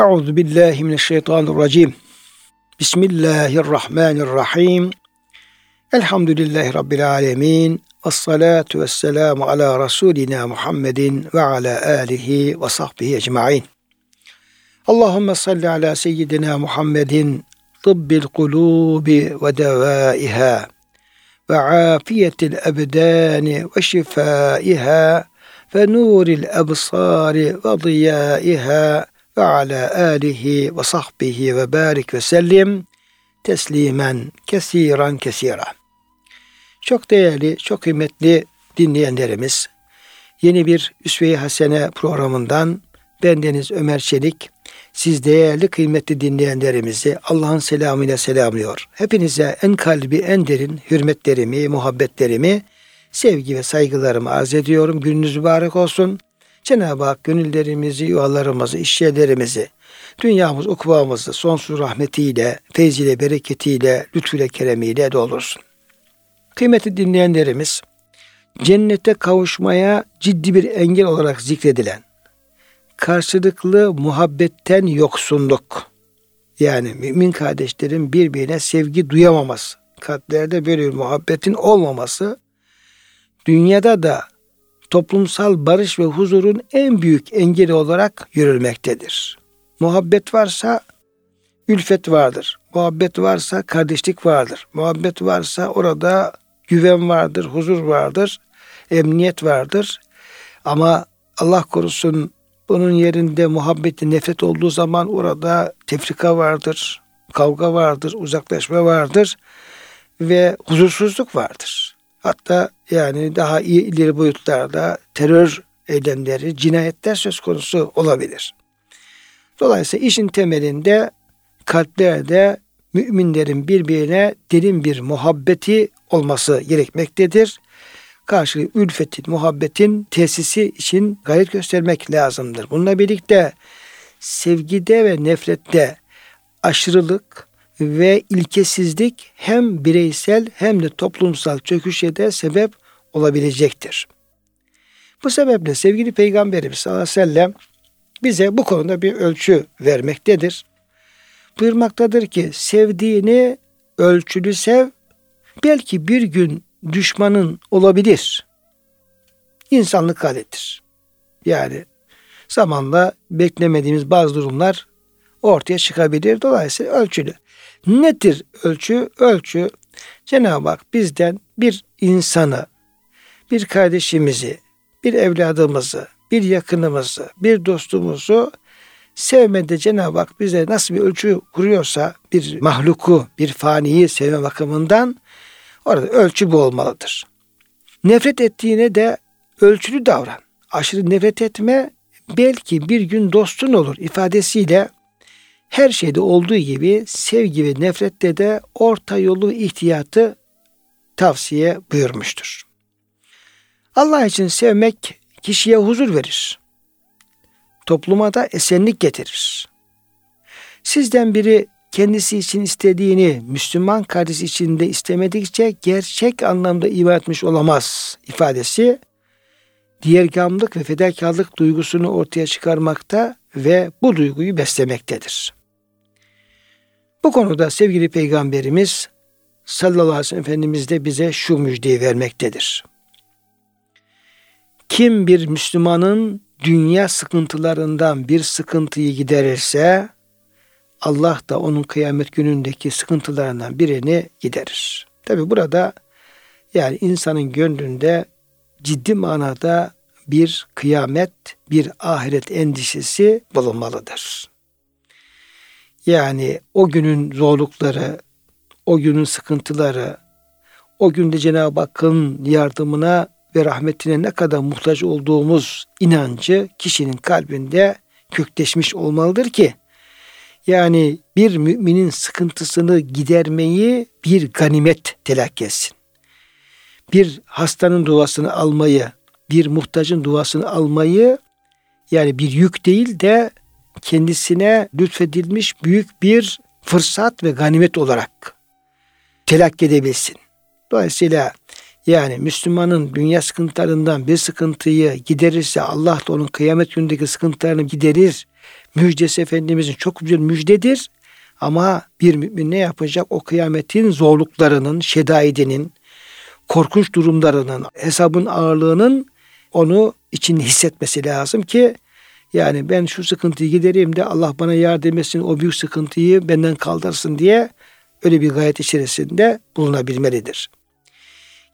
[0.00, 1.92] أعوذ بالله من الشيطان الرجيم.
[2.80, 4.90] بسم الله الرحمن الرحيم.
[5.94, 13.62] الحمد لله رب العالمين والصلاة والسلام على رسولنا محمد وعلى آله وصحبه أجمعين.
[14.88, 17.42] اللهم صل على سيدنا محمد
[17.84, 19.08] طب القلوب
[19.42, 20.68] ودوائها
[21.50, 25.28] وعافية الأبدان وشفائها
[25.68, 32.86] فنور الأبصار وضيائها ve ala alihi ve sahbihi ve barik ve sellim
[33.44, 35.64] teslimen kesiran kesira.
[36.80, 38.44] Çok değerli, çok kıymetli
[38.76, 39.68] dinleyenlerimiz,
[40.42, 42.82] yeni bir Üsve-i Hasene programından
[43.22, 44.50] bendeniz Ömer Çelik,
[44.92, 48.88] siz değerli kıymetli dinleyenlerimizi Allah'ın selamıyla selamlıyor.
[48.92, 52.62] Hepinize en kalbi en derin hürmetlerimi, muhabbetlerimi,
[53.12, 55.00] sevgi ve saygılarımı arz ediyorum.
[55.00, 56.18] Gününüz mübarek olsun.
[56.64, 59.68] Cenab-ı Hak gönüllerimizi, yuvalarımızı, işyerlerimizi,
[60.22, 65.62] dünyamız, ukvamızı sonsuz rahmetiyle, feyziyle, bereketiyle, lütfüyle, keremiyle doldursun.
[66.54, 67.82] Kıymetli dinleyenlerimiz,
[68.62, 72.02] cennete kavuşmaya ciddi bir engel olarak zikredilen,
[72.96, 75.86] karşılıklı muhabbetten yoksunluk,
[76.60, 82.40] yani mümin kardeşlerin birbirine sevgi duyamaması, kalplerde böyle bir muhabbetin olmaması,
[83.46, 84.31] dünyada da
[84.92, 89.38] toplumsal barış ve huzurun en büyük engeli olarak görülmektedir.
[89.80, 90.80] Muhabbet varsa
[91.68, 92.58] ülfet vardır.
[92.74, 94.66] Muhabbet varsa kardeşlik vardır.
[94.74, 96.32] Muhabbet varsa orada
[96.68, 98.40] güven vardır, huzur vardır,
[98.90, 100.00] emniyet vardır.
[100.64, 101.04] Ama
[101.38, 102.30] Allah korusun
[102.68, 109.36] bunun yerinde muhabbeti nefret olduğu zaman orada tefrika vardır, kavga vardır, uzaklaşma vardır
[110.20, 111.91] ve huzursuzluk vardır.
[112.22, 118.54] Hatta yani daha ileri boyutlarda terör eylemleri, cinayetler söz konusu olabilir.
[119.60, 121.10] Dolayısıyla işin temelinde
[121.64, 122.56] kalplerde
[122.94, 127.60] müminlerin birbirine derin bir muhabbeti olması gerekmektedir.
[128.26, 132.70] Karşı ülfetin, muhabbetin tesisi için gayret göstermek lazımdır.
[132.70, 133.52] Bununla birlikte
[134.20, 135.96] sevgide ve nefrette
[136.62, 137.48] aşırılık
[137.98, 142.72] ve ilkesizlik hem bireysel hem de toplumsal çöküşe de sebep
[143.12, 144.08] olabilecektir.
[145.24, 147.54] Bu sebeple sevgili Peygamberimiz sallallahu aleyhi ve sellem
[148.22, 150.64] bize bu konuda bir ölçü vermektedir.
[151.60, 153.58] Buyurmaktadır ki sevdiğini
[153.98, 154.88] ölçülü sev,
[155.64, 158.46] belki bir gün düşmanın olabilir.
[159.70, 160.82] İnsanlık halidir.
[161.46, 161.84] Yani
[162.48, 164.86] zamanla beklemediğimiz bazı durumlar
[165.42, 166.40] ortaya çıkabilir.
[166.42, 167.34] Dolayısıyla ölçülü.
[167.86, 169.08] Nedir ölçü?
[169.18, 169.70] Ölçü
[170.26, 172.66] Cenab-ı Hak bizden bir insanı,
[173.50, 174.60] bir kardeşimizi,
[175.04, 178.52] bir evladımızı, bir yakınımızı, bir dostumuzu
[179.14, 185.16] sevmede Cenab-ı Hak bize nasıl bir ölçü kuruyorsa bir mahluku, bir faniyi sevme bakımından
[185.84, 187.26] orada ölçü bu olmalıdır.
[188.04, 189.16] Nefret ettiğine de
[189.60, 190.38] ölçülü davran.
[190.70, 191.90] Aşırı nefret etme
[192.36, 194.88] belki bir gün dostun olur ifadesiyle
[195.72, 200.36] her şeyde olduğu gibi sevgi ve nefrette de orta yolu ihtiyatı
[201.16, 202.62] tavsiye buyurmuştur.
[203.96, 206.58] Allah için sevmek kişiye huzur verir.
[207.86, 209.68] Topluma da esenlik getirir.
[210.82, 218.18] Sizden biri kendisi için istediğini Müslüman kardeşi için de istemedikçe gerçek anlamda iman etmiş olamaz
[218.26, 218.98] ifadesi
[220.02, 225.61] diğergamlık ve fedakarlık duygusunu ortaya çıkarmakta ve bu duyguyu beslemektedir.
[227.24, 229.08] Bu konuda sevgili peygamberimiz
[229.64, 232.84] sallallahu aleyhi ve sellem Efendimiz de bize şu müjdeyi vermektedir.
[234.88, 240.08] Kim bir Müslümanın dünya sıkıntılarından bir sıkıntıyı giderirse
[241.00, 245.06] Allah da onun kıyamet günündeki sıkıntılarından birini giderir.
[245.22, 245.92] Tabi burada
[246.74, 248.24] yani insanın gönlünde
[248.82, 249.92] ciddi manada
[250.26, 251.32] bir kıyamet,
[251.70, 254.51] bir ahiret endişesi bulunmalıdır.
[256.06, 258.18] Yani o günün zorlukları,
[258.86, 260.16] o günün sıkıntıları,
[260.98, 267.96] o günde Cenab-ı Hakk'ın yardımına ve rahmetine ne kadar muhtaç olduğumuz inancı kişinin kalbinde
[268.30, 269.74] kökleşmiş olmalıdır ki
[270.66, 275.96] yani bir müminin sıkıntısını gidermeyi bir ganimet telakki etsin.
[277.12, 279.12] Bir hastanın duasını almayı,
[279.50, 281.38] bir muhtacın duasını almayı
[282.10, 283.50] yani bir yük değil de
[284.00, 288.56] kendisine lütfedilmiş büyük bir fırsat ve ganimet olarak
[289.46, 290.36] telakki edebilsin.
[290.92, 291.52] Dolayısıyla
[292.06, 298.46] yani Müslümanın dünya sıkıntılarından bir sıkıntıyı giderirse Allah da onun kıyamet günündeki sıkıntılarını giderir
[298.94, 301.10] müjdesi Efendimizin çok güzel müjdedir.
[301.60, 303.26] Ama bir mümin ne yapacak?
[303.30, 305.92] O kıyametin zorluklarının, şedaidinin,
[306.68, 309.26] korkunç durumlarının, hesabın ağırlığının
[309.72, 311.94] onu için hissetmesi lazım ki
[312.52, 317.38] yani ben şu sıkıntıyı gidereyim de Allah bana yardım etsin o büyük sıkıntıyı benden kaldırsın
[317.38, 317.70] diye
[318.22, 320.70] öyle bir gayet içerisinde bulunabilmelidir.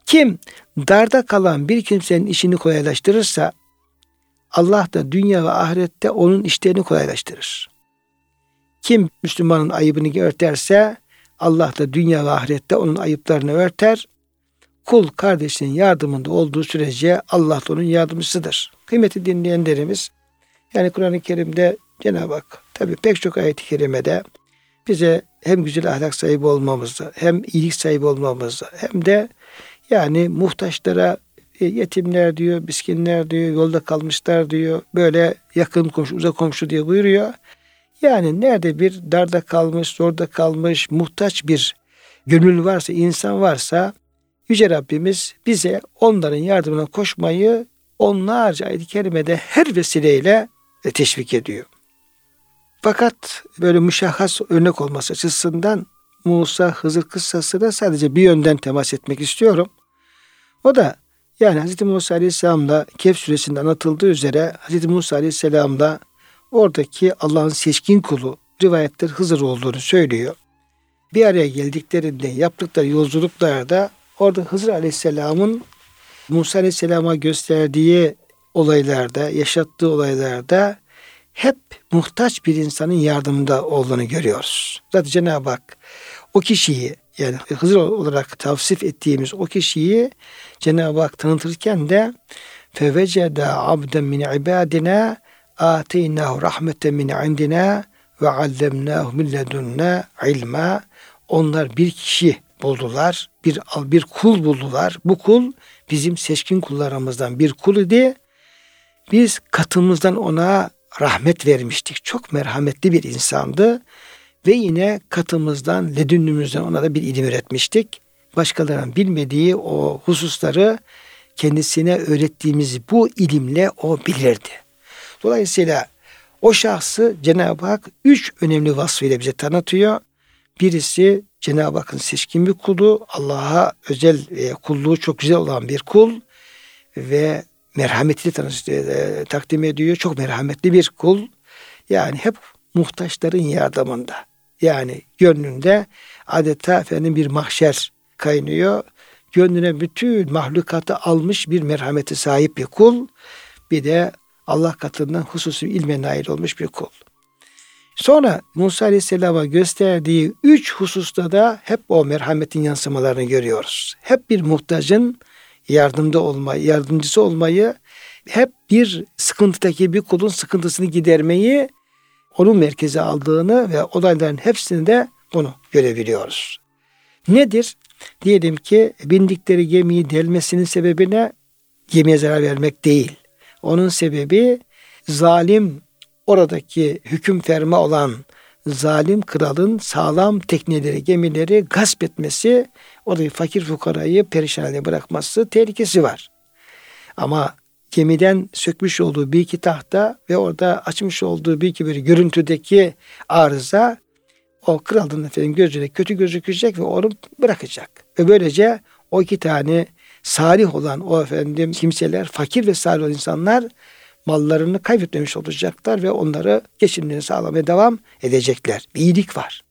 [0.05, 0.39] Kim
[0.77, 3.51] darda kalan bir kimsenin işini kolaylaştırırsa
[4.51, 7.69] Allah da dünya ve ahirette onun işlerini kolaylaştırır.
[8.81, 10.97] Kim Müslümanın ayıbını örterse
[11.39, 14.07] Allah da dünya ve ahirette onun ayıplarını örter.
[14.85, 18.71] Kul kardeşinin yardımında olduğu sürece Allah da onun yardımcısıdır.
[18.85, 20.11] Kıymeti dinleyenlerimiz
[20.73, 24.23] yani Kur'an-ı Kerim'de Cenab-ı Hak tabi pek çok ayet-i kerimede
[24.87, 29.29] bize hem güzel ahlak sahibi olmamızı hem iyilik sahibi olmamızı hem de
[29.89, 31.17] yani muhtaçlara
[31.59, 34.81] e, yetimler diyor, miskinler diyor, yolda kalmışlar diyor.
[34.95, 37.33] Böyle yakın komşu, uzak komşu diye buyuruyor.
[38.01, 41.75] Yani nerede bir darda kalmış, zorda kalmış, muhtaç bir
[42.27, 43.93] gönül varsa, insan varsa
[44.49, 47.67] Yüce Rabbimiz bize onların yardımına koşmayı
[47.99, 50.47] onlarca ayet-i kerimede her vesileyle
[50.83, 51.65] teşvik ediyor.
[52.81, 55.85] Fakat böyle müşahhas örnek olması açısından
[56.25, 59.69] Musa Hızır kıssasına sadece bir yönden temas etmek istiyorum.
[60.63, 60.95] O da
[61.39, 61.81] yani Hz.
[61.81, 64.85] Musa Aleyhisselam'la Kehf suresinde anlatıldığı üzere Hz.
[64.85, 65.99] Musa Aleyhisselam'la
[66.51, 70.35] oradaki Allah'ın seçkin kulu rivayetler Hızır olduğunu söylüyor.
[71.13, 73.89] Bir araya geldiklerinde yaptıkları yolculuklarda
[74.19, 75.63] orada Hızır Aleyhisselam'ın
[76.29, 78.15] Musa Aleyhisselam'a gösterdiği
[78.53, 80.79] olaylarda, yaşattığı olaylarda
[81.33, 81.57] hep
[81.91, 84.81] muhtaç bir insanın yardımında olduğunu görüyoruz.
[84.91, 85.77] Zaten Cenab-ı Hak
[86.33, 90.11] o kişiyi yani Hızır olarak tavsif ettiğimiz o kişiyi
[90.59, 92.13] Cenab-ı Hak tanıtırken de
[92.73, 95.17] fevecede abden min ibadina
[95.57, 97.83] ateynahu rahmeten min indina
[98.21, 100.83] ve allemnahu min ledunna ilma
[101.27, 103.29] onlar bir kişi buldular.
[103.45, 104.97] Bir bir kul buldular.
[105.05, 105.51] Bu kul
[105.91, 108.15] bizim seçkin kullarımızdan bir kul idi.
[109.11, 110.69] Biz katımızdan ona
[111.01, 112.03] rahmet vermiştik.
[112.03, 113.81] Çok merhametli bir insandı.
[114.47, 118.01] Ve yine katımızdan, ledünnümüzden ona da bir ilim öğretmiştik.
[118.35, 120.79] Başkalarının bilmediği o hususları
[121.35, 124.49] kendisine öğrettiğimiz bu ilimle o bilirdi.
[125.23, 125.87] Dolayısıyla
[126.41, 129.99] o şahsı Cenab-ı Hak üç önemli vasfıyla bize tanıtıyor.
[130.61, 136.11] Birisi Cenab-ı Hakk'ın seçkin bir kulu, Allah'a özel e, kulluğu çok güzel olan bir kul
[136.97, 137.43] ve
[137.75, 139.95] merhametli tanış, e, takdim ediyor.
[139.95, 141.27] Çok merhametli bir kul.
[141.89, 142.35] Yani hep
[142.73, 144.15] muhtaçların yardımında.
[144.61, 145.85] Yani gönlünde
[146.27, 148.83] adeta efendim bir mahşer kaynıyor.
[149.31, 153.07] Gönlüne bütün mahlukatı almış bir merhameti sahip bir kul.
[153.71, 154.11] Bir de
[154.47, 156.89] Allah katından hususi ilme nail olmuş bir kul.
[157.95, 163.95] Sonra Musa Aleyhisselam'a gösterdiği üç hususta da hep o merhametin yansımalarını görüyoruz.
[164.01, 165.19] Hep bir muhtacın
[165.69, 167.75] yardımda olmayı, yardımcısı olmayı,
[168.29, 171.69] hep bir sıkıntıdaki bir kulun sıkıntısını gidermeyi
[172.37, 176.57] onun merkeze aldığını ve olayların hepsini de bunu görebiliyoruz.
[177.27, 177.77] Nedir?
[178.21, 181.31] Diyelim ki bindikleri gemiyi delmesinin sebebine
[181.87, 183.15] gemiye zarar vermek değil.
[183.61, 184.59] Onun sebebi
[185.07, 185.81] zalim
[186.27, 188.15] oradaki hüküm ferma olan
[188.67, 192.67] zalim kralın sağlam tekneleri, gemileri gasp etmesi,
[193.05, 196.27] oradaki fakir fukarayı perişan hale bırakması tehlikesi var.
[197.17, 197.55] Ama
[197.91, 202.93] gemiden sökmüş olduğu bir iki tahta ve orada açmış olduğu bir iki bir görüntüdeki
[203.29, 203.97] arıza
[204.67, 207.09] o kralın efendim gözüne kötü gözükecek ve onu
[207.41, 207.89] bırakacak.
[208.19, 208.79] Ve böylece
[209.11, 209.85] o iki tane
[210.23, 213.63] salih olan o efendim kimseler, fakir ve salih olan insanlar
[214.25, 218.87] mallarını kaybetmemiş olacaklar ve onları geçimlerini sağlamaya devam edecekler.
[218.95, 219.61] Bir iyilik var.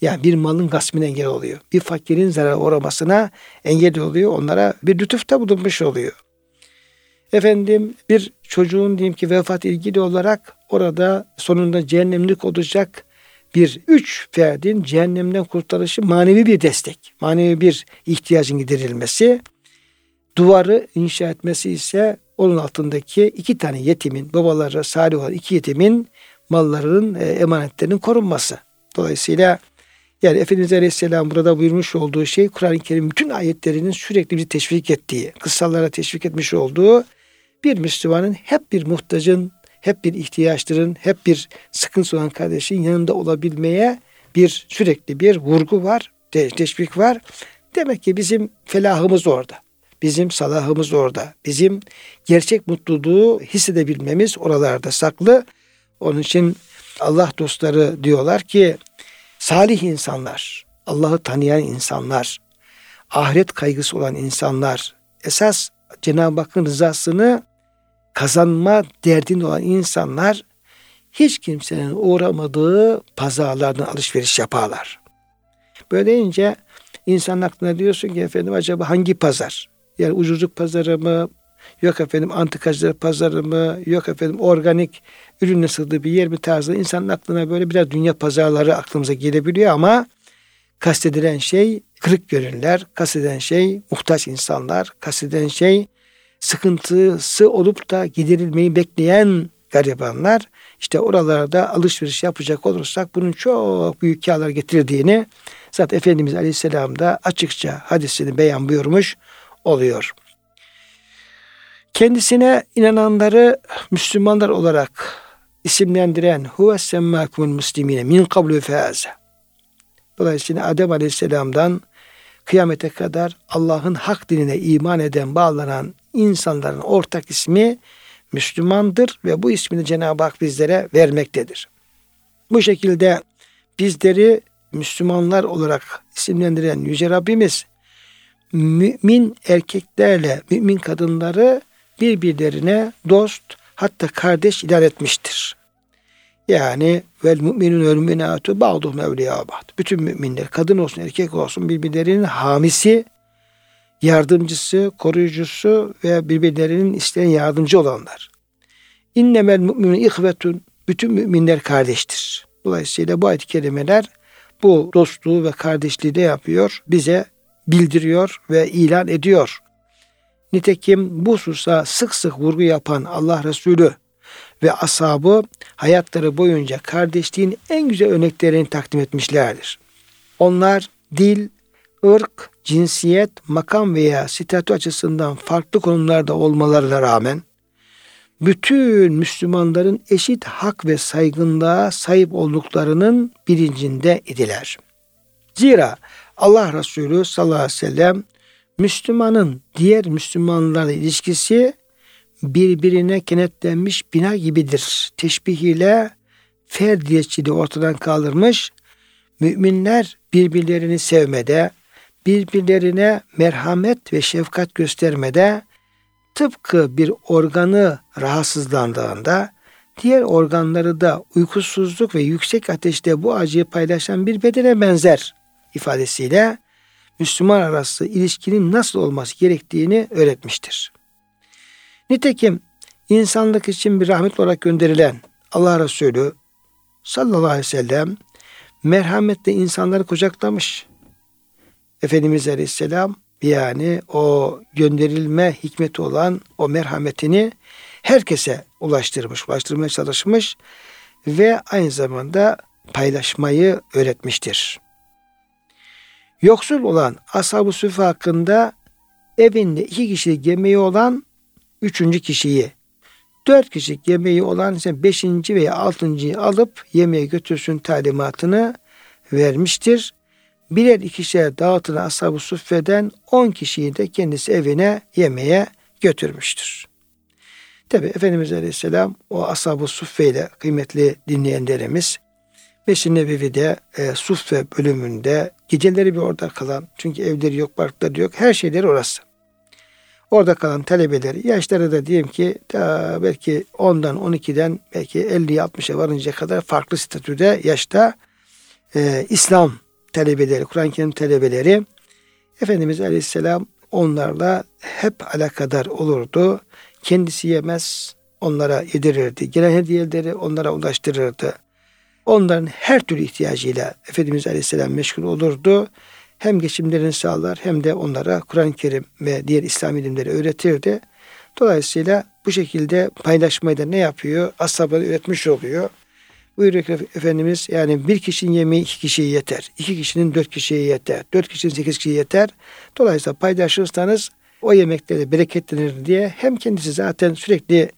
[0.00, 1.58] Yani bir malın gaspına engel oluyor.
[1.72, 3.30] Bir fakirin zarar uğramasına
[3.64, 4.32] engel oluyor.
[4.32, 6.24] Onlara bir lütufta bulunmuş oluyor.
[7.32, 13.04] Efendim bir çocuğun diyeyim ki vefat ilgili olarak orada sonunda cehennemlik olacak
[13.54, 17.14] bir üç ferdin cehennemden kurtarışı manevi bir destek.
[17.20, 19.40] Manevi bir ihtiyacın giderilmesi.
[20.38, 26.08] Duvarı inşa etmesi ise onun altındaki iki tane yetimin, babaları salih olan iki yetimin
[26.48, 28.58] mallarının, e, emanetlerinin korunması.
[28.96, 29.58] Dolayısıyla
[30.22, 35.32] yani Efendimiz Aleyhisselam burada buyurmuş olduğu şey Kur'an-ı Kerim bütün ayetlerinin sürekli bir teşvik ettiği,
[35.40, 37.04] kıssalara teşvik etmiş olduğu
[37.64, 43.98] bir Müslümanın hep bir muhtacın, hep bir ihtiyaçların, hep bir sıkıntısı olan kardeşin yanında olabilmeye
[44.36, 47.18] bir sürekli bir vurgu var, teşvik var.
[47.74, 49.54] Demek ki bizim felahımız orada.
[50.04, 51.34] Bizim salahımız orada.
[51.44, 51.80] Bizim
[52.24, 55.46] gerçek mutluluğu hissedebilmemiz oralarda saklı.
[56.00, 56.56] Onun için
[57.00, 58.76] Allah dostları diyorlar ki
[59.38, 62.38] salih insanlar, Allah'ı tanıyan insanlar,
[63.10, 64.94] ahiret kaygısı olan insanlar,
[65.24, 65.68] esas
[66.02, 67.42] Cenab-ı Hakk'ın rızasını
[68.14, 70.44] kazanma derdinde olan insanlar
[71.12, 75.00] hiç kimsenin uğramadığı pazarlardan alışveriş yaparlar.
[75.92, 76.56] Böyle deyince
[77.06, 79.73] insan aklına diyorsun ki efendim acaba hangi pazar?
[79.98, 81.28] Yani ucuzluk pazarı mı?
[81.82, 83.78] Yok efendim antikacılar pazarı mı?
[83.86, 85.02] Yok efendim organik
[85.40, 90.06] ürünle sığdığı bir yer mi tarzı insanın aklına böyle biraz dünya pazarları aklımıza gelebiliyor ama
[90.78, 95.86] kastedilen şey kırık gönüller, kastedilen şey muhtaç insanlar, kastedilen şey
[96.40, 100.42] sıkıntısı olup da giderilmeyi bekleyen garibanlar.
[100.80, 105.26] İşte oralarda alışveriş yapacak olursak bunun çok büyük kârlar getirdiğini
[105.72, 109.16] zaten Efendimiz Aleyhisselam da açıkça hadisini beyan buyurmuş
[109.64, 110.14] oluyor.
[111.94, 115.22] Kendisine inananları Müslümanlar olarak
[115.64, 119.08] isimlendiren huve semmâkumul muslimine min kablu feaze.
[120.18, 121.80] Dolayısıyla Adem Aleyhisselam'dan
[122.44, 127.78] kıyamete kadar Allah'ın hak dinine iman eden, bağlanan insanların ortak ismi
[128.32, 131.68] Müslümandır ve bu ismini Cenab-ı Hak bizlere vermektedir.
[132.50, 133.22] Bu şekilde
[133.78, 134.40] bizleri
[134.72, 137.66] Müslümanlar olarak isimlendiren Yüce Rabbimiz
[138.54, 141.60] mümin erkeklerle mümin kadınları
[142.00, 143.42] birbirlerine dost
[143.74, 145.56] hatta kardeş ilan etmiştir.
[146.48, 149.78] Yani vel müminun vel müminatu ba'duhum evliya ba'd.
[149.78, 153.04] Bütün müminler kadın olsun erkek olsun birbirlerinin hamisi,
[154.02, 158.30] yardımcısı, koruyucusu ve birbirlerinin isteyen yardımcı olanlar.
[159.14, 160.60] İnnemel müminun ihvetun.
[160.88, 162.46] Bütün müminler kardeştir.
[162.64, 164.04] Dolayısıyla bu ayet-i kerimeler
[164.62, 166.82] bu dostluğu ve kardeşliği de yapıyor.
[166.88, 167.24] Bize
[167.68, 169.58] bildiriyor ve ilan ediyor.
[170.52, 173.94] Nitekim bu hususa sık sık vurgu yapan Allah Resulü
[174.62, 175.42] ve ashabı
[175.76, 179.78] hayatları boyunca kardeşliğin en güzel örneklerini takdim etmişlerdir.
[180.38, 181.48] Onlar dil,
[182.06, 187.42] ırk, cinsiyet, makam veya statü açısından farklı konumlarda olmalarına rağmen
[188.40, 194.78] bütün Müslümanların eşit hak ve saygınlığa sahip olduklarının bilincinde idiler.
[195.54, 195.96] Zira
[196.36, 198.24] Allah Resulü sallallahu aleyhi ve sellem
[198.78, 201.72] Müslümanın diğer Müslümanlarla ilişkisi
[202.42, 205.12] birbirine kenetlenmiş bina gibidir.
[205.16, 206.10] Teşbihiyle
[206.66, 208.70] ferdiyetçiliği ortadan kaldırmış.
[209.40, 211.70] Müminler birbirlerini sevmede,
[212.26, 215.62] birbirlerine merhamet ve şefkat göstermede
[216.34, 219.52] tıpkı bir organı rahatsızlandığında
[220.02, 225.34] diğer organları da uykusuzluk ve yüksek ateşte bu acıyı paylaşan bir bedene benzer
[225.74, 226.58] ifadesiyle
[227.18, 230.92] Müslüman arası ilişkinin nasıl olması gerektiğini öğretmiştir.
[232.10, 232.60] Nitekim
[233.08, 235.20] insanlık için bir rahmet olarak gönderilen
[235.52, 236.32] Allah Resulü
[237.04, 238.16] sallallahu aleyhi ve sellem
[238.82, 240.86] merhametle insanları kucaklamış.
[242.02, 247.52] Efendimiz Aleyhisselam yani o gönderilme hikmeti olan o merhametini
[248.02, 250.56] herkese ulaştırmış, ulaştırmaya çalışmış
[251.26, 252.56] ve aynı zamanda
[252.92, 254.83] paylaşmayı öğretmiştir.
[256.44, 258.72] Yoksul olan ashab-ı süffe hakkında
[259.38, 261.24] evinde iki kişilik yemeği olan
[261.82, 262.72] üçüncü kişiyi,
[263.46, 268.74] dört kişilik yemeği olan ise beşinci veya altıncıyı alıp yemeğe götürsün talimatını
[269.32, 270.14] vermiştir.
[270.70, 275.66] Birer ikişer dağıtılan ashab-ı suffeden on kişiyi de kendisi evine yemeğe
[276.00, 276.84] götürmüştür.
[277.88, 282.18] Tabi Efendimiz Aleyhisselam o ashab-ı suffe ile kıymetli dinleyenlerimiz
[282.88, 288.54] Beşi Nebevi'de e, Suffe bölümünde geceleri bir orada kalan çünkü evleri yok, parkları yok her
[288.54, 289.22] şeyleri orası.
[290.30, 292.58] Orada kalan talebeleri yaşları da diyelim ki
[293.22, 298.14] belki 10'dan 12'den belki 50'ye 60'a varınca kadar farklı statüde yaşta
[298.96, 299.72] e, İslam
[300.12, 301.82] talebeleri, Kur'an-ı Kerim talebeleri
[302.62, 306.60] Efendimiz Aleyhisselam onlarla hep alakadar olurdu.
[307.02, 309.50] Kendisi yemez, onlara yedirirdi.
[309.50, 311.54] Gelen hediyeleri onlara ulaştırırdı.
[312.26, 315.88] Onların her türlü ihtiyacıyla Efendimiz Aleyhisselam meşgul olurdu.
[316.38, 321.00] Hem geçimlerini sağlar hem de onlara Kur'an-ı Kerim ve diğer İslam ilimleri öğretirdi.
[321.60, 324.52] Dolayısıyla bu şekilde paylaşmayı da ne yapıyor?
[324.58, 325.90] Ashabına öğretmiş oluyor.
[326.56, 329.70] Buyuruyor Efendimiz yani bir kişinin yemeği iki kişiye yeter.
[329.78, 331.24] iki kişinin dört kişiye yeter.
[331.34, 332.48] Dört kişinin sekiz kişiye yeter.
[332.98, 334.30] Dolayısıyla paylaşırsanız
[334.62, 337.90] o yemekleri bereketlenir diye hem kendisi zaten sürekli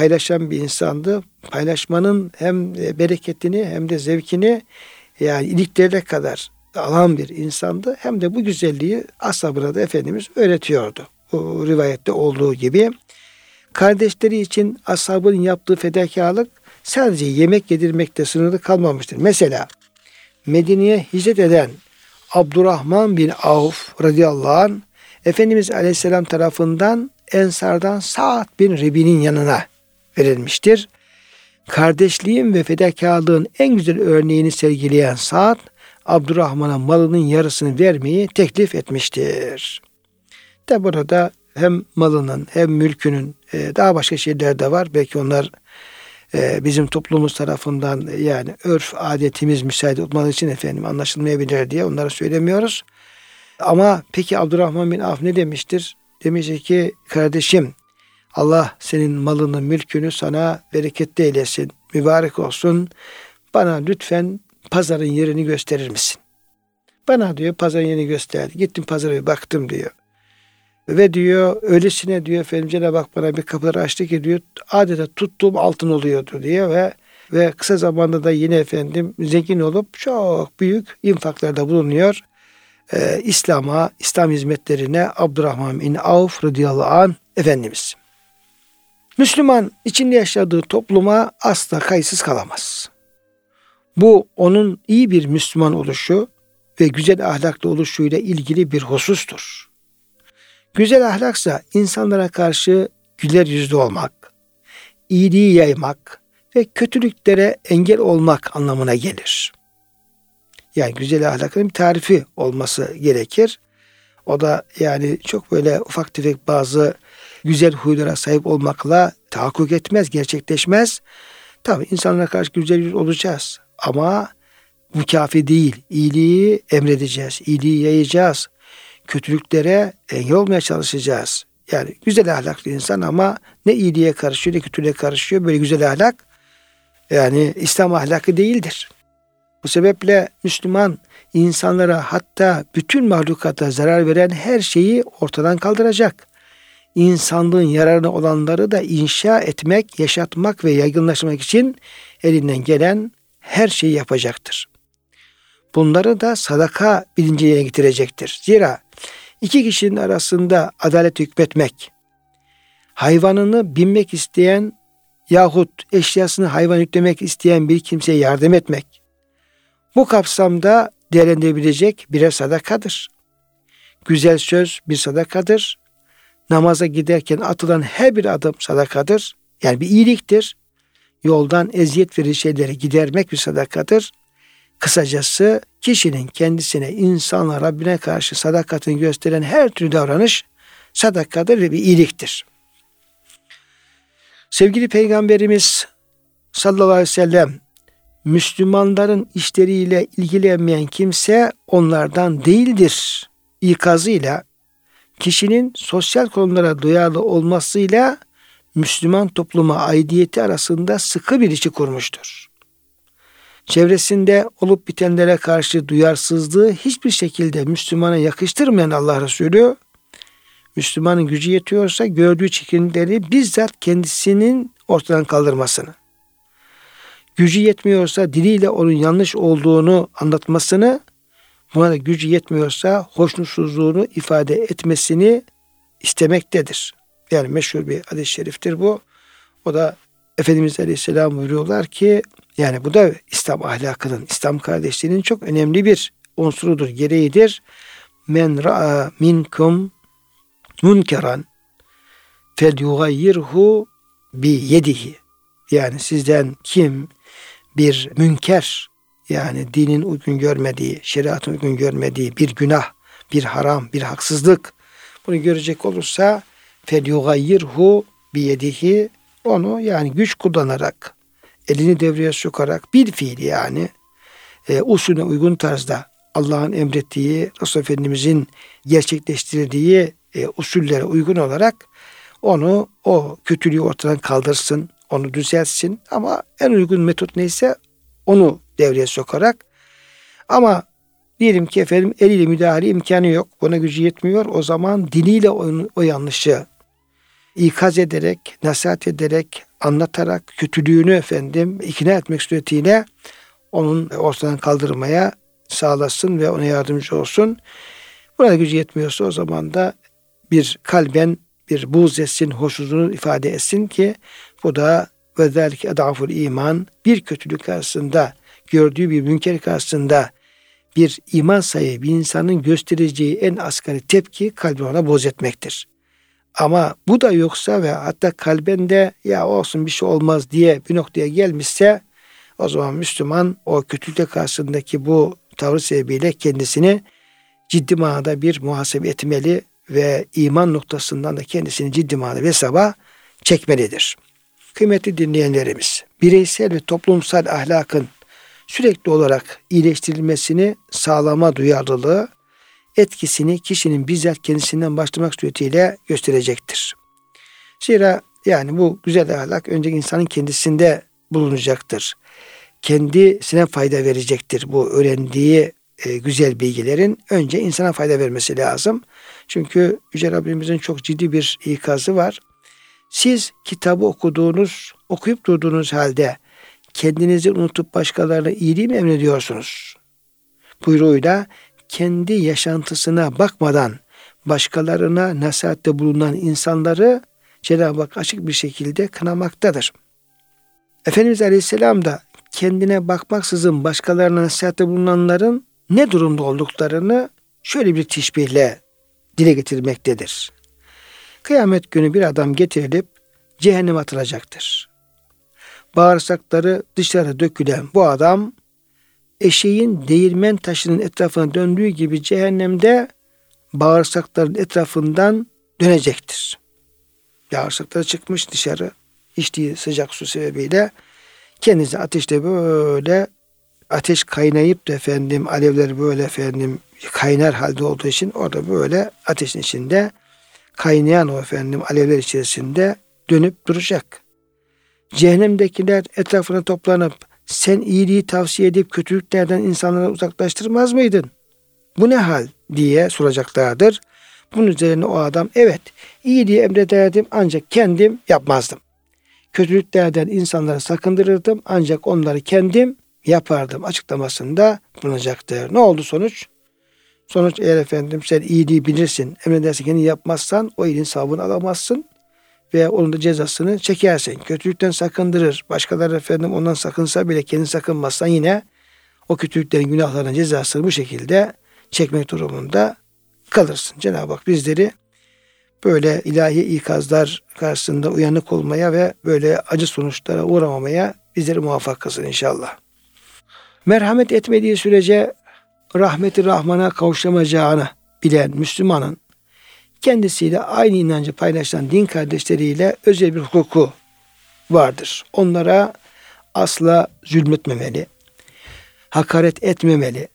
[0.00, 1.22] paylaşan bir insandı.
[1.42, 4.62] Paylaşmanın hem bereketini hem de zevkini
[5.20, 7.96] yani iliklerine kadar alan bir insandı.
[7.98, 11.08] Hem de bu güzelliği ashabına da Efendimiz öğretiyordu.
[11.32, 12.90] O rivayette olduğu gibi.
[13.72, 16.50] Kardeşleri için ashabın yaptığı fedakarlık
[16.82, 19.16] sadece yemek yedirmekte sınırlı kalmamıştır.
[19.16, 19.68] Mesela
[20.46, 21.70] Medine'ye hicret eden
[22.30, 24.80] Abdurrahman bin Avf radıyallahu anh
[25.24, 29.69] Efendimiz aleyhisselam tarafından Ensardan Sa'd bin Rebi'nin yanına
[30.24, 30.88] verilmiştir.
[31.68, 35.58] Kardeşliğin ve fedakarlığın en güzel örneğini sergileyen Sa'd,
[36.06, 39.82] Abdurrahman'a malının yarısını vermeyi teklif etmiştir.
[40.68, 44.94] De burada hem malının hem mülkünün e, daha başka şeyler de var.
[44.94, 45.50] Belki onlar
[46.34, 52.82] e, bizim toplumumuz tarafından yani örf adetimiz müsaade olmadığı için efendim anlaşılmayabilir diye onları söylemiyoruz.
[53.60, 55.96] Ama peki Abdurrahman bin Af ne demiştir?
[56.24, 57.74] Demiş ki kardeşim
[58.34, 62.88] Allah senin malını, mülkünü sana bereketli eylesin, mübarek olsun.
[63.54, 66.20] Bana lütfen pazarın yerini gösterir misin?
[67.08, 68.58] Bana diyor pazarın yerini gösterdi.
[68.58, 69.90] Gittim pazara bir baktım diyor.
[70.88, 75.58] Ve diyor öylesine diyor efendim Cenab-ı Hak bana bir kapıları açtı ki diyor adeta tuttuğum
[75.58, 76.94] altın oluyordu diyor ve
[77.32, 82.20] ve kısa zamanda da yine efendim zengin olup çok büyük infaklarda bulunuyor.
[82.92, 87.94] Ee, İslam'a, İslam hizmetlerine Abdurrahman bin Avf radıyallahu an Efendimiz.
[89.20, 92.90] Müslüman içinde yaşadığı topluma asla kayıtsız kalamaz.
[93.96, 96.28] Bu onun iyi bir Müslüman oluşu
[96.80, 99.68] ve güzel ahlaklı oluşuyla ilgili bir husustur.
[100.74, 104.32] Güzel ahlaksa insanlara karşı güler yüzlü olmak,
[105.08, 106.20] iyiliği yaymak
[106.56, 109.52] ve kötülüklere engel olmak anlamına gelir.
[110.76, 113.60] Yani güzel ahlakın bir tarifi olması gerekir.
[114.26, 116.94] O da yani çok böyle ufak tefek bazı
[117.44, 121.00] güzel huylara sahip olmakla tahakkuk etmez, gerçekleşmez.
[121.64, 124.28] Tabi insanlara karşı güzel yüz olacağız ama
[124.94, 125.76] bu kafi değil.
[125.90, 128.46] İyiliği emredeceğiz, iyiliği yayacağız.
[129.06, 131.44] Kötülüklere engel olmaya çalışacağız.
[131.72, 135.44] Yani güzel ahlaklı insan ama ne iyiliğe karışıyor ne kötülüğe karışıyor.
[135.44, 136.24] Böyle güzel ahlak
[137.10, 138.90] yani İslam ahlakı değildir.
[139.64, 140.98] Bu sebeple Müslüman
[141.34, 146.26] insanlara hatta bütün mahlukata zarar veren her şeyi ortadan kaldıracak.
[146.94, 151.76] İnsanlığın yararına olanları da inşa etmek, yaşatmak ve yaygınlaştırmak için
[152.22, 154.66] elinden gelen her şeyi yapacaktır.
[155.74, 158.40] Bunları da sadaka bilinciye getirecektir.
[158.42, 158.80] Zira
[159.40, 161.90] iki kişinin arasında adalet hükmetmek,
[162.94, 164.72] hayvanını binmek isteyen
[165.30, 169.02] yahut eşyasını hayvan yüklemek isteyen bir kimseye yardım etmek,
[169.94, 173.08] bu kapsamda değerlendirebilecek birer sadakadır.
[174.04, 175.78] Güzel söz bir sadakadır.
[176.50, 179.36] Namaza giderken atılan her bir adım sadakadır.
[179.62, 180.56] Yani bir iyiliktir.
[181.24, 184.10] Yoldan eziyet verici şeyleri gidermek bir sadakadır.
[184.78, 190.44] Kısacası kişinin kendisine, insanla Rabbine karşı sadakatini gösteren her türlü davranış
[190.92, 192.44] sadakadır ve bir iyiliktir.
[194.50, 195.86] Sevgili Peygamberimiz
[196.52, 197.60] sallallahu aleyhi ve sellem
[198.24, 203.26] Müslümanların işleriyle ilgilenmeyen kimse onlardan değildir
[203.60, 204.42] ikazıyla
[205.20, 208.18] kişinin sosyal konulara duyarlı olmasıyla
[208.74, 212.50] Müslüman topluma aidiyeti arasında sıkı bir ilişki kurmuştur.
[213.66, 219.76] Çevresinde olup bitenlere karşı duyarsızlığı hiçbir şekilde Müslümana yakıştırmayan Allah Resulü,
[220.76, 225.94] Müslümanın gücü yetiyorsa gördüğü çirkinlikleri bizzat kendisinin ortadan kaldırmasını,
[227.36, 231.00] gücü yetmiyorsa diliyle onun yanlış olduğunu anlatmasını,
[231.74, 235.42] buna da gücü yetmiyorsa hoşnutsuzluğunu ifade etmesini
[236.00, 236.94] istemektedir.
[237.30, 239.00] Yani meşhur bir hadis-i şeriftir bu.
[239.64, 239.96] O da
[240.38, 242.22] Efendimiz Aleyhisselam buyuruyorlar ki
[242.58, 247.62] yani bu da İslam ahlakının, İslam kardeşliğinin çok önemli bir unsurudur, gereğidir.
[248.28, 249.92] Men ra'a minkum
[250.82, 251.44] munkeran
[252.56, 253.86] fel yugayyirhu
[254.34, 255.16] bi yedihi.
[255.70, 257.08] Yani sizden kim
[257.76, 258.89] bir münker
[259.30, 262.84] yani dinin uygun görmediği, şeriatın uygun görmediği bir günah,
[263.32, 264.72] bir haram, bir haksızlık.
[265.26, 266.42] Bunu görecek olursa
[266.86, 269.08] fel yugayyirhu biyedihi
[269.44, 271.14] onu yani güç kullanarak
[271.68, 273.88] elini devreye sokarak bir fiil yani
[274.68, 278.48] e, usulüne uygun tarzda Allah'ın emrettiği, Resul Efendimizin
[278.86, 281.74] gerçekleştirdiği e, usullere uygun olarak
[282.42, 287.74] onu o kötülüğü ortadan kaldırsın, onu düzeltsin ama en uygun metot neyse
[288.26, 289.64] onu devreye sokarak
[290.48, 290.82] ama
[291.40, 293.48] diyelim ki efendim eliyle müdahale imkanı yok.
[293.60, 294.46] Buna gücü yetmiyor.
[294.46, 296.66] O zaman diliyle o, o yanlışı
[297.56, 303.04] ikaz ederek, nasihat ederek, anlatarak kötülüğünü efendim ikna etmek suretiyle
[303.72, 305.32] onun ortadan kaldırmaya
[305.68, 307.56] sağlasın ve ona yardımcı olsun.
[308.38, 309.94] Buna gücü yetmiyorsa o zaman da
[310.50, 311.38] bir kalben
[311.70, 314.14] bir buğz etsin, hoşnutluğunu ifade etsin ki
[314.64, 318.34] bu da ve zelike edaful iman bir kötülük karşısında
[318.66, 320.30] gördüğü bir münker karşısında
[320.96, 325.86] bir iman sahibi insanın göstereceği en asgari tepki kalbini ona boz etmektir.
[326.54, 331.28] Ama bu da yoksa ve hatta kalbinde ya olsun bir şey olmaz diye bir noktaya
[331.28, 332.00] gelmişse
[332.58, 337.02] o zaman Müslüman o kötülük karşısındaki bu tavrı sebebiyle kendisini
[337.68, 342.94] ciddi manada bir muhasebe etmeli ve iman noktasından da kendisini ciddi manada hesaba
[343.44, 344.16] çekmelidir.
[344.74, 348.08] Kıymetli dinleyenlerimiz, bireysel ve toplumsal ahlakın
[348.66, 352.28] sürekli olarak iyileştirilmesini sağlama duyarlılığı
[352.96, 356.94] etkisini kişinin bizzat kendisinden başlamak suretiyle gösterecektir.
[357.80, 362.14] Zira yani bu güzel ahlak önce insanın kendisinde bulunacaktır.
[362.82, 365.72] Kendisine fayda verecektir bu öğrendiği
[366.04, 369.02] e, güzel bilgilerin önce insana fayda vermesi lazım.
[369.48, 372.40] Çünkü Yüce Rabbimizin çok ciddi bir ikazı var.
[373.10, 376.36] Siz kitabı okuduğunuz, okuyup durduğunuz halde
[376.94, 379.94] kendinizi unutup başkalarına iyiliği mi emrediyorsunuz?
[380.86, 381.46] Buyruğuyla
[381.88, 383.98] kendi yaşantısına bakmadan
[384.46, 387.22] başkalarına nasihatte bulunan insanları
[387.62, 389.92] Cenab-ı Hak açık bir şekilde kınamaktadır.
[391.06, 397.30] Efendimiz Aleyhisselam da kendine bakmaksızın başkalarına nasihatte bulunanların ne durumda olduklarını
[397.62, 398.80] şöyle bir teşbihle
[399.38, 400.59] dile getirmektedir.
[401.50, 403.06] Kıyamet günü bir adam getirilip
[403.58, 404.90] cehenneme atılacaktır.
[405.96, 408.52] Bağırsakları dışarı dökülen bu adam
[409.40, 413.08] eşeğin değirmen taşının etrafına döndüğü gibi cehennemde
[413.72, 415.46] bağırsakların etrafından
[415.80, 416.58] dönecektir.
[417.52, 418.90] Bağırsakları çıkmış dışarı
[419.36, 420.90] içtiği sıcak su sebebiyle
[421.60, 423.26] kendisi ateşte böyle
[423.90, 426.78] ateş kaynayıp da efendim alevler böyle efendim
[427.12, 430.10] kaynar halde olduğu için orada böyle ateşin içinde
[430.72, 432.96] kaynayan o efendim alevler içerisinde
[433.30, 434.22] dönüp duracak.
[435.14, 437.14] Cehennemdekiler etrafına toplanıp
[437.46, 441.30] sen iyiliği tavsiye edip kötülüklerden insanları uzaklaştırmaz mıydın?
[441.98, 444.00] Bu ne hal diye soracaklardır.
[444.54, 445.80] Bunun üzerine o adam evet
[446.24, 448.78] iyiliği emrederdim ancak kendim yapmazdım.
[449.52, 455.74] Kötülüklerden insanları sakındırırdım ancak onları kendim yapardım açıklamasında bulunacaktır.
[455.74, 456.46] Ne oldu sonuç?
[457.30, 462.04] Sonuç eğer efendim sen iyiliği bilirsin, emredersin kendini yapmazsan o iyiliğin savını alamazsın
[462.74, 464.34] ve onun da cezasını çekersin.
[464.34, 465.64] Kötülükten sakındırır.
[465.70, 468.62] Başkaları efendim ondan sakınsa bile kendi sakınmazsan yine
[469.28, 471.52] o kötülüklerin günahlarının cezasını bu şekilde
[471.90, 472.96] çekmek durumunda
[473.50, 473.98] kalırsın.
[474.00, 474.92] Cenab-ı Hak bizleri
[475.84, 482.76] böyle ilahi ikazlar karşısında uyanık olmaya ve böyle acı sonuçlara uğramamaya bizleri muvaffak kılsın inşallah.
[483.86, 485.32] Merhamet etmediği sürece
[485.96, 487.88] rahmeti Rahman'a kavuşamayacağını
[488.22, 489.16] bilen Müslümanın
[490.00, 493.92] kendisiyle aynı inancı paylaşan din kardeşleriyle özel bir hukuku
[494.70, 495.24] vardır.
[495.32, 495.92] Onlara
[496.54, 498.06] asla zulmetmemeli,
[499.10, 500.28] hakaret etmemeli,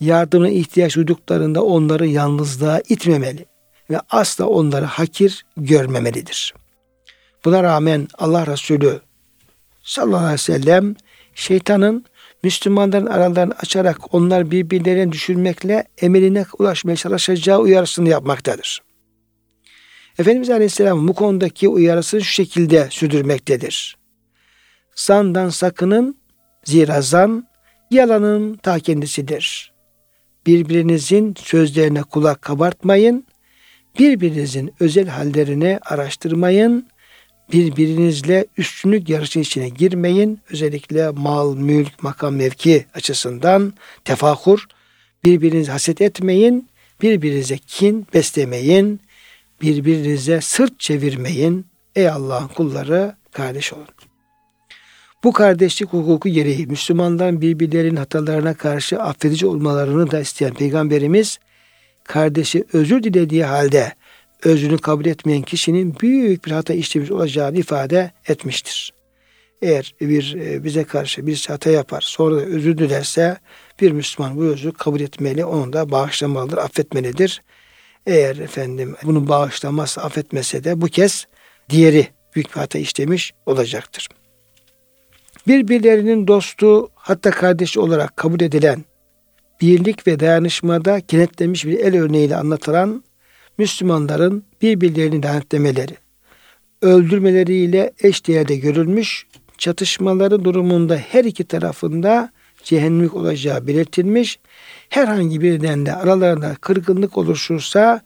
[0.00, 3.46] yardımına ihtiyaç duyduklarında onları yalnızlığa itmemeli
[3.90, 6.54] ve asla onları hakir görmemelidir.
[7.44, 9.00] Buna rağmen Allah Resulü
[9.82, 10.96] sallallahu aleyhi ve sellem
[11.34, 12.04] şeytanın
[12.42, 18.82] Müslümanların aralarını açarak onlar birbirlerine düşürmekle emeline ulaşmaya çalışacağı uyarısını yapmaktadır.
[20.18, 23.96] Efendimiz Aleyhisselam bu konudaki uyarısını şu şekilde sürdürmektedir.
[24.94, 26.18] Zandan sakının,
[26.64, 27.46] zira zan
[27.90, 29.72] yalanın ta kendisidir.
[30.46, 33.26] Birbirinizin sözlerine kulak kabartmayın,
[33.98, 36.86] birbirinizin özel hallerini araştırmayın,
[37.52, 40.40] birbirinizle üstünlük yarışı içine girmeyin.
[40.50, 43.72] Özellikle mal, mülk, makam, mevki açısından
[44.04, 44.66] tefakur,
[45.24, 46.68] birbirinizi haset etmeyin,
[47.02, 49.00] birbirinize kin beslemeyin,
[49.62, 51.66] birbirinize sırt çevirmeyin.
[51.96, 53.86] Ey Allah'ın kulları kardeş olun.
[55.24, 61.38] Bu kardeşlik hukuku gereği Müslümanların birbirlerinin hatalarına karşı affedici olmalarını da isteyen Peygamberimiz
[62.04, 63.92] kardeşi özür dilediği halde
[64.44, 68.92] özrünü kabul etmeyen kişinin büyük bir hata işlemiş olacağını ifade etmiştir.
[69.62, 73.38] Eğer bir e, bize karşı bir hata yapar sonra da özür dilerse
[73.80, 77.42] bir Müslüman bu özrü kabul etmeli, onu da bağışlamalıdır, affetmelidir.
[78.06, 81.26] Eğer efendim bunu bağışlamazsa, affetmese de bu kez
[81.70, 84.08] diğeri büyük bir hata işlemiş olacaktır.
[85.46, 88.84] Birbirlerinin dostu hatta kardeşi olarak kabul edilen
[89.60, 93.04] birlik ve dayanışmada kenetlenmiş bir el örneğiyle anlatılan
[93.62, 95.96] Müslümanların birbirlerini lanetlemeleri,
[96.82, 99.26] öldürmeleriyle eş değerde görülmüş,
[99.58, 104.38] çatışmaları durumunda her iki tarafında cehennemlik olacağı belirtilmiş.
[104.88, 108.00] Herhangi bir nedende aralarında kırgınlık oluşursa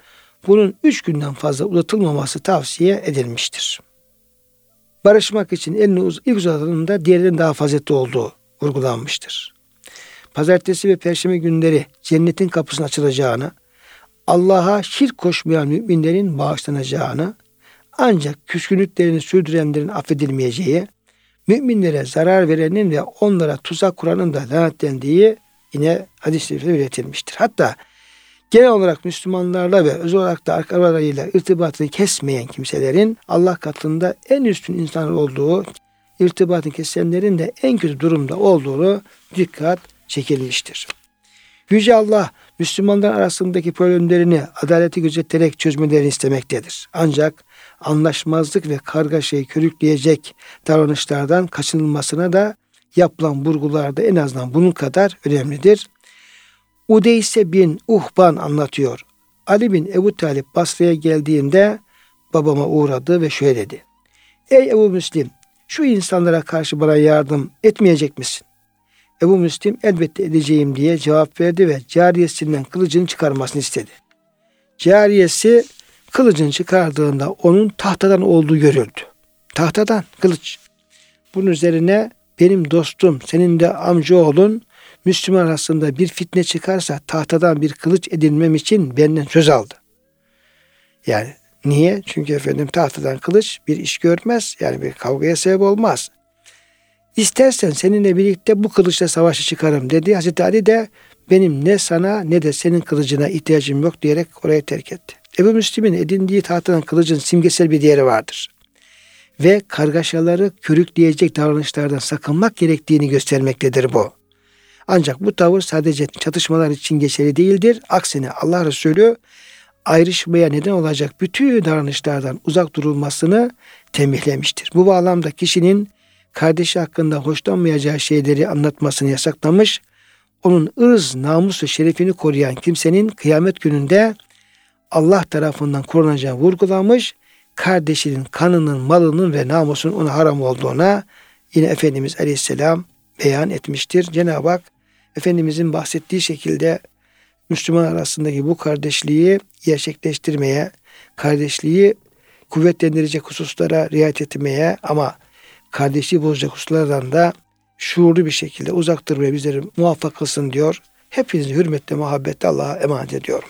[0.46, 3.80] bunun üç günden fazla uzatılmaması tavsiye edilmiştir.
[5.04, 9.54] barışmak için elini uz ilk uzatılığında diğerinin daha faziletli olduğu vurgulanmıştır.
[10.34, 13.50] Pazartesi ve perşembe günleri cennetin kapısının açılacağını,
[14.26, 17.34] Allah'a şirk koşmayan müminlerin bağışlanacağını,
[17.98, 20.86] ancak küskünlüklerini sürdürenlerin affedilmeyeceği,
[21.46, 25.36] müminlere zarar verenin ve onlara tuzak kuranın da lanetlendiği
[25.72, 27.34] yine hadis-i üretilmiştir.
[27.38, 27.74] Hatta
[28.50, 34.74] genel olarak Müslümanlarla ve özel olarak da arkalarıyla irtibatını kesmeyen kimselerin Allah katında en üstün
[34.74, 35.64] insanlar olduğu,
[36.20, 39.02] irtibatını kesenlerin de en kötü durumda olduğunu
[39.34, 40.88] dikkat çekilmiştir.
[41.70, 46.88] Yüce Allah Müslümanlar arasındaki problemlerini adaleti gözeterek çözmelerini istemektedir.
[46.92, 47.44] Ancak
[47.80, 50.34] anlaşmazlık ve kargaşayı körükleyecek
[50.66, 52.56] davranışlardan kaçınılmasına da
[52.96, 55.88] yapılan vurgularda en azından bunun kadar önemlidir.
[56.88, 59.00] Udeyse bin Uhban anlatıyor.
[59.46, 61.78] Ali bin Ebu Talip Basra'ya geldiğinde
[62.34, 63.84] babama uğradı ve şöyle dedi.
[64.50, 65.30] Ey Ebu Müslim
[65.68, 68.46] şu insanlara karşı bana yardım etmeyecek misin?
[69.22, 73.90] Ebu Müslim elbette edeceğim diye cevap verdi ve cariyesinden kılıcını çıkarmasını istedi.
[74.78, 75.64] Cariyesi
[76.10, 79.00] kılıcını çıkardığında onun tahtadan olduğu görüldü.
[79.54, 80.58] Tahtadan kılıç.
[81.34, 84.62] Bunun üzerine benim dostum senin de amcaoğlun
[85.04, 89.74] Müslüman arasında bir fitne çıkarsa tahtadan bir kılıç edinmem için benden söz aldı.
[91.06, 92.02] Yani niye?
[92.06, 94.56] Çünkü efendim tahtadan kılıç bir iş görmez.
[94.60, 96.10] Yani bir kavgaya sebep olmaz.
[97.16, 100.14] İstersen seninle birlikte bu kılıçla savaşı çıkarım dedi.
[100.14, 100.88] Hazreti Ali de
[101.30, 105.14] benim ne sana ne de senin kılıcına ihtiyacım yok diyerek oraya terk etti.
[105.38, 108.48] Ebu Müslim'in edindiği tahtadan kılıcın simgesel bir değeri vardır.
[109.40, 114.12] Ve kargaşaları körükleyecek davranışlardan sakınmak gerektiğini göstermektedir bu.
[114.88, 117.80] Ancak bu tavır sadece çatışmalar için geçerli değildir.
[117.88, 119.16] Aksine Allah Resulü
[119.84, 123.50] ayrışmaya neden olacak bütün davranışlardan uzak durulmasını
[123.92, 124.70] tembihlemiştir.
[124.74, 125.88] Bu bağlamda kişinin
[126.36, 129.80] kardeşi hakkında hoşlanmayacağı şeyleri anlatmasını yasaklamış,
[130.42, 134.14] onun ırz, namus ve şerefini koruyan kimsenin kıyamet gününde
[134.90, 137.14] Allah tarafından korunacağı vurgulamış,
[137.54, 141.04] kardeşinin kanının, malının ve namusunun ona haram olduğuna
[141.54, 142.84] yine Efendimiz Aleyhisselam
[143.24, 144.04] beyan etmiştir.
[144.04, 144.62] Cenab-ı Hak
[145.16, 146.78] Efendimizin bahsettiği şekilde
[147.50, 150.70] Müslüman arasındaki bu kardeşliği gerçekleştirmeye,
[151.16, 151.94] kardeşliği
[152.50, 155.14] kuvvetlendirecek hususlara riayet etmeye ama
[155.76, 157.32] kardeşliği bozacak hususlardan da
[157.78, 160.78] şuurlu bir şekilde uzak durmaya bizleri muvaffak kılsın diyor.
[161.10, 163.48] Hepinizi hürmetle, muhabbetle Allah'a emanet ediyorum.